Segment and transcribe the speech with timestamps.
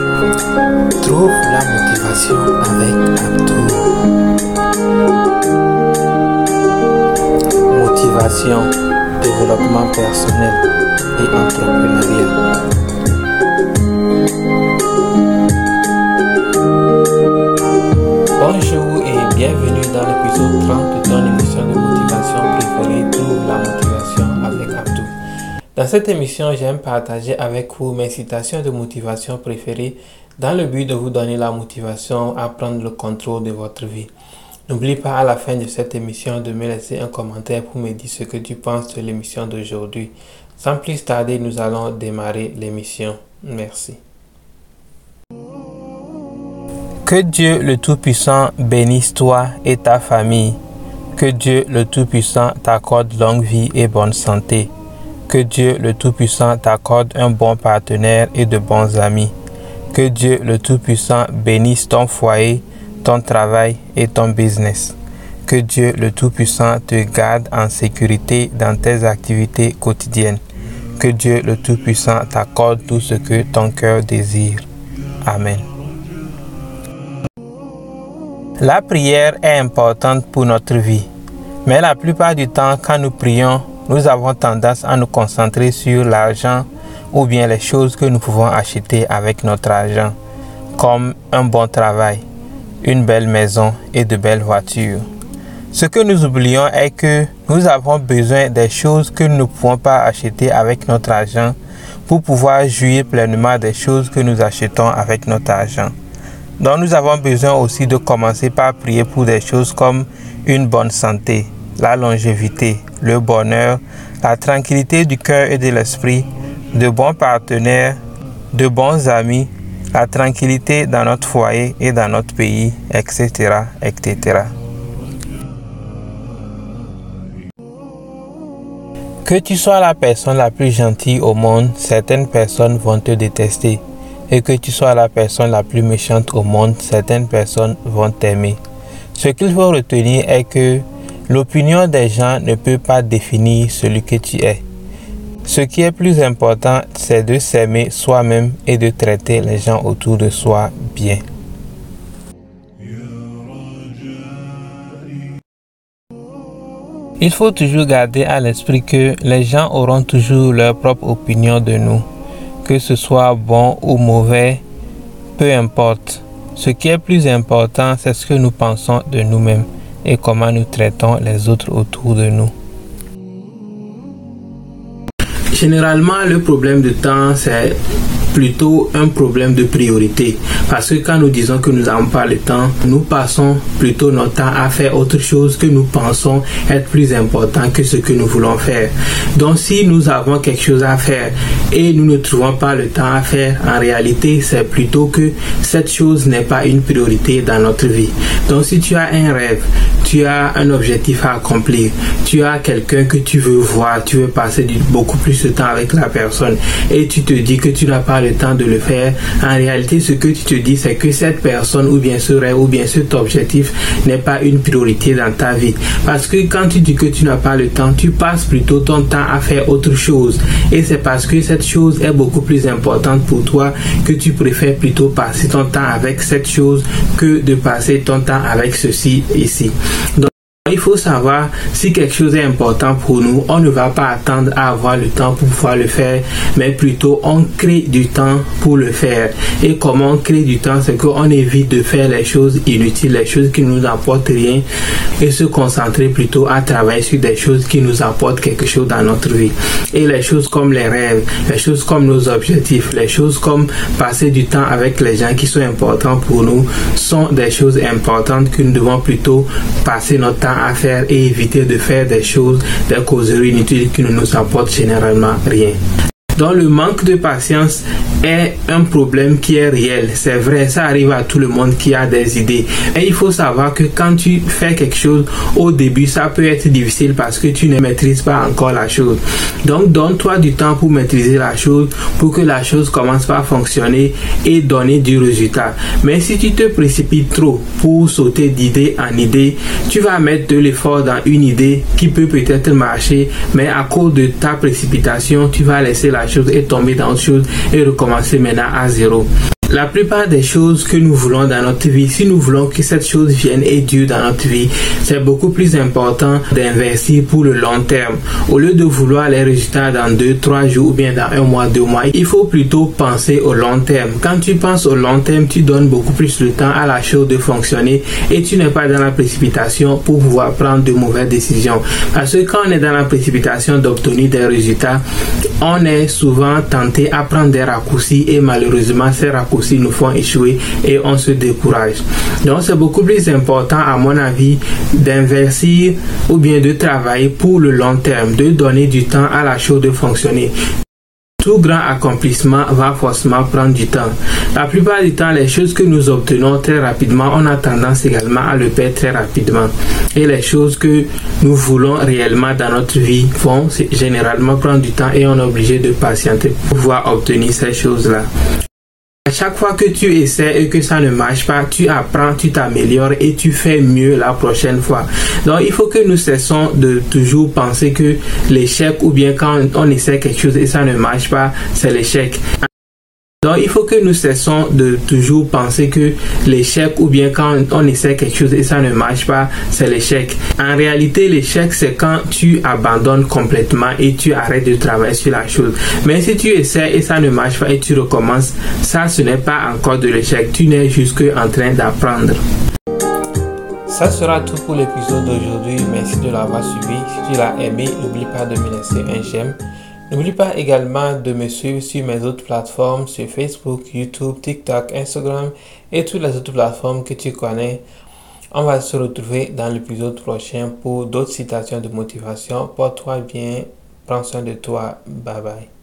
[0.00, 3.60] Trouve la motivation avec Abdou.
[7.76, 8.62] Motivation,
[9.20, 10.54] développement personnel
[11.18, 12.60] et entrepreneurial.
[18.40, 21.22] Bonjour et bienvenue dans l'épisode 30 de ton
[25.76, 29.96] Dans cette émission, j'aime partager avec vous mes citations de motivation préférées
[30.36, 34.08] dans le but de vous donner la motivation à prendre le contrôle de votre vie.
[34.68, 37.90] N'oublie pas à la fin de cette émission de me laisser un commentaire pour me
[37.92, 40.10] dire ce que tu penses de l'émission d'aujourd'hui.
[40.56, 43.16] Sans plus tarder, nous allons démarrer l'émission.
[43.44, 43.94] Merci.
[47.06, 50.54] Que Dieu le Tout-Puissant bénisse toi et ta famille.
[51.16, 54.68] Que Dieu le Tout-Puissant t'accorde longue vie et bonne santé.
[55.30, 59.30] Que Dieu le Tout-Puissant t'accorde un bon partenaire et de bons amis.
[59.94, 62.64] Que Dieu le Tout-Puissant bénisse ton foyer,
[63.04, 64.96] ton travail et ton business.
[65.46, 70.38] Que Dieu le Tout-Puissant te garde en sécurité dans tes activités quotidiennes.
[70.98, 74.58] Que Dieu le Tout-Puissant t'accorde tout ce que ton cœur désire.
[75.24, 75.60] Amen.
[78.60, 81.06] La prière est importante pour notre vie,
[81.66, 86.04] mais la plupart du temps, quand nous prions, nous avons tendance à nous concentrer sur
[86.04, 86.64] l'argent
[87.12, 90.12] ou bien les choses que nous pouvons acheter avec notre argent,
[90.78, 92.20] comme un bon travail,
[92.84, 95.00] une belle maison et de belles voitures.
[95.72, 99.76] Ce que nous oublions est que nous avons besoin des choses que nous ne pouvons
[99.76, 101.56] pas acheter avec notre argent
[102.06, 105.88] pour pouvoir jouir pleinement des choses que nous achetons avec notre argent.
[106.60, 110.04] Donc nous avons besoin aussi de commencer par prier pour des choses comme
[110.46, 111.46] une bonne santé,
[111.80, 113.78] la longévité, le bonheur,
[114.22, 116.24] la tranquillité du cœur et de l'esprit,
[116.74, 117.96] de bons partenaires,
[118.52, 119.48] de bons amis,
[119.92, 123.30] la tranquillité dans notre foyer et dans notre pays, etc.
[123.82, 124.40] etc.
[129.24, 133.80] Que tu sois la personne la plus gentille au monde, certaines personnes vont te détester
[134.30, 138.56] et que tu sois la personne la plus méchante au monde, certaines personnes vont t'aimer.
[139.14, 140.80] Ce qu'il faut retenir est que
[141.30, 144.64] l'opinion des gens ne peut pas définir celui que tu es.
[145.44, 150.16] Ce qui est plus important, c'est de s'aimer soi-même et de traiter les gens autour
[150.16, 151.18] de soi bien.
[157.20, 161.76] Il faut toujours garder à l'esprit que les gens auront toujours leur propre opinion de
[161.76, 162.02] nous
[162.64, 164.60] que ce soit bon ou mauvais,
[165.38, 166.22] peu importe.
[166.54, 169.64] Ce qui est plus important, c'est ce que nous pensons de nous-mêmes
[170.04, 172.50] et comment nous traitons les autres autour de nous.
[175.52, 177.76] Généralement, le problème de temps, c'est
[178.40, 180.38] plutôt un problème de priorité.
[180.70, 184.32] Parce que quand nous disons que nous n'avons pas le temps, nous passons plutôt notre
[184.32, 188.24] temps à faire autre chose que nous pensons être plus important que ce que nous
[188.24, 188.88] voulons faire.
[189.36, 191.32] Donc si nous avons quelque chose à faire
[191.70, 195.92] et nous ne trouvons pas le temps à faire, en réalité, c'est plutôt que cette
[195.92, 198.08] chose n'est pas une priorité dans notre vie.
[198.48, 199.62] Donc si tu as un rêve,
[200.04, 201.90] tu as un objectif à accomplir,
[202.24, 205.92] tu as quelqu'un que tu veux voir, tu veux passer beaucoup plus de temps avec
[205.92, 206.56] la personne
[206.90, 210.00] et tu te dis que tu n'as pas le temps de le faire, en réalité,
[210.00, 212.86] ce que tu te dis, c'est que cette personne ou bien ce rêve ou bien
[212.86, 213.72] cet objectif
[214.06, 215.74] n'est pas une priorité dans ta vie.
[216.04, 219.02] Parce que quand tu dis que tu n'as pas le temps, tu passes plutôt ton
[219.02, 220.40] temps à faire autre chose.
[220.72, 223.72] Et c'est parce que cette chose est beaucoup plus importante pour toi
[224.04, 226.82] que tu préfères plutôt passer ton temps avec cette chose
[227.16, 229.70] que de passer ton temps avec ceci ici.
[230.70, 234.52] Il faut savoir si quelque chose est important pour nous, on ne va pas attendre
[234.54, 236.22] à avoir le temps pour pouvoir le faire,
[236.58, 239.30] mais plutôt on crée du temps pour le faire.
[239.62, 243.24] Et comment on crée du temps, c'est qu'on évite de faire les choses inutiles, les
[243.24, 244.60] choses qui nous apportent rien,
[245.22, 249.02] et se concentrer plutôt à travailler sur des choses qui nous apportent quelque chose dans
[249.02, 249.52] notre vie.
[249.94, 253.66] Et les choses comme les rêves, les choses comme nos objectifs, les choses comme
[253.98, 258.50] passer du temps avec les gens qui sont importants pour nous, sont des choses importantes
[258.50, 259.46] que nous devons plutôt
[259.86, 264.02] passer notre temps à faire et éviter de faire des choses, des causeries inutiles qui
[264.02, 265.72] ne nous apportent généralement rien.
[266.38, 267.84] Donc le manque de patience
[268.22, 270.10] est un problème qui est réel.
[270.14, 272.66] C'est vrai, ça arrive à tout le monde qui a des idées.
[272.96, 275.24] Et il faut savoir que quand tu fais quelque chose
[275.56, 279.18] au début, ça peut être difficile parce que tu ne maîtrises pas encore la chose.
[279.64, 281.88] Donc donne-toi du temps pour maîtriser la chose,
[282.18, 284.12] pour que la chose commence à fonctionner
[284.44, 285.74] et donner du résultat.
[286.04, 289.56] Mais si tu te précipites trop pour sauter d'idée en idée,
[289.88, 294.14] tu vas mettre de l'effort dans une idée qui peut peut-être marcher, mais à cause
[294.14, 298.09] de ta précipitation, tu vas laisser la chose et tomber dans autre chose et recommencer
[298.10, 299.49] 0.5 na A0.
[299.72, 303.06] La plupart des choses que nous voulons dans notre vie, si nous voulons que cette
[303.06, 304.68] chose vienne et dure dans notre vie,
[305.04, 308.16] c'est beaucoup plus important d'investir pour le long terme.
[308.48, 311.68] Au lieu de vouloir les résultats dans deux, trois jours ou bien dans un mois,
[311.68, 314.10] deux mois, il faut plutôt penser au long terme.
[314.20, 317.28] Quand tu penses au long terme, tu donnes beaucoup plus de temps à la chose
[317.28, 321.80] de fonctionner et tu n'es pas dans la précipitation pour pouvoir prendre de mauvaises décisions.
[322.12, 325.00] Parce que quand on est dans la précipitation d'obtenir des résultats,
[325.62, 330.58] on est souvent tenté à prendre des raccourcis et malheureusement ces raccourcis nous font échouer
[330.84, 332.02] et on se décourage.
[332.44, 334.58] Donc c'est beaucoup plus important à mon avis
[334.92, 335.94] d'investir
[336.28, 339.80] ou bien de travailler pour le long terme, de donner du temps à la chose
[339.80, 340.50] de fonctionner.
[341.42, 344.10] Tout grand accomplissement va forcément prendre du temps.
[344.54, 348.42] La plupart du temps, les choses que nous obtenons très rapidement, on a tendance également
[348.42, 349.68] à le perdre très rapidement.
[350.14, 351.04] Et les choses que
[351.42, 355.78] nous voulons réellement dans notre vie vont généralement prendre du temps et on est obligé
[355.78, 358.24] de patienter pour pouvoir obtenir ces choses-là.
[359.28, 362.50] À chaque fois que tu essaies et que ça ne marche pas, tu apprends, tu
[362.50, 365.06] t'améliores et tu fais mieux la prochaine fois.
[365.44, 368.16] Donc il faut que nous cessons de toujours penser que
[368.48, 372.40] l'échec ou bien quand on essaie quelque chose et ça ne marche pas, c'est l'échec.
[373.56, 376.12] Il faut que nous cessons de toujours penser que
[376.46, 380.36] l'échec ou bien quand on essaie quelque chose et ça ne marche pas, c'est l'échec.
[380.58, 385.46] En réalité, l'échec, c'est quand tu abandonnes complètement et tu arrêtes de travailler sur la
[385.46, 385.74] chose.
[386.06, 389.36] Mais si tu essaies et ça ne marche pas et tu recommences, ça, ce n'est
[389.36, 390.52] pas encore de l'échec.
[390.52, 392.34] Tu n'es juste en train d'apprendre.
[393.86, 395.76] Ça sera tout pour l'épisode d'aujourd'hui.
[395.92, 396.96] Merci de l'avoir suivi.
[397.08, 399.54] Si tu l'as aimé, n'oublie pas de me laisser un j'aime.
[400.10, 405.52] N'oublie pas également de me suivre sur mes autres plateformes, sur Facebook, YouTube, TikTok, Instagram
[405.92, 407.80] et toutes les autres plateformes que tu connais.
[408.52, 412.66] On va se retrouver dans l'épisode prochain pour d'autres citations de motivation.
[412.66, 413.62] Porte-toi bien,
[414.04, 414.98] prends soin de toi.
[415.06, 415.79] Bye bye.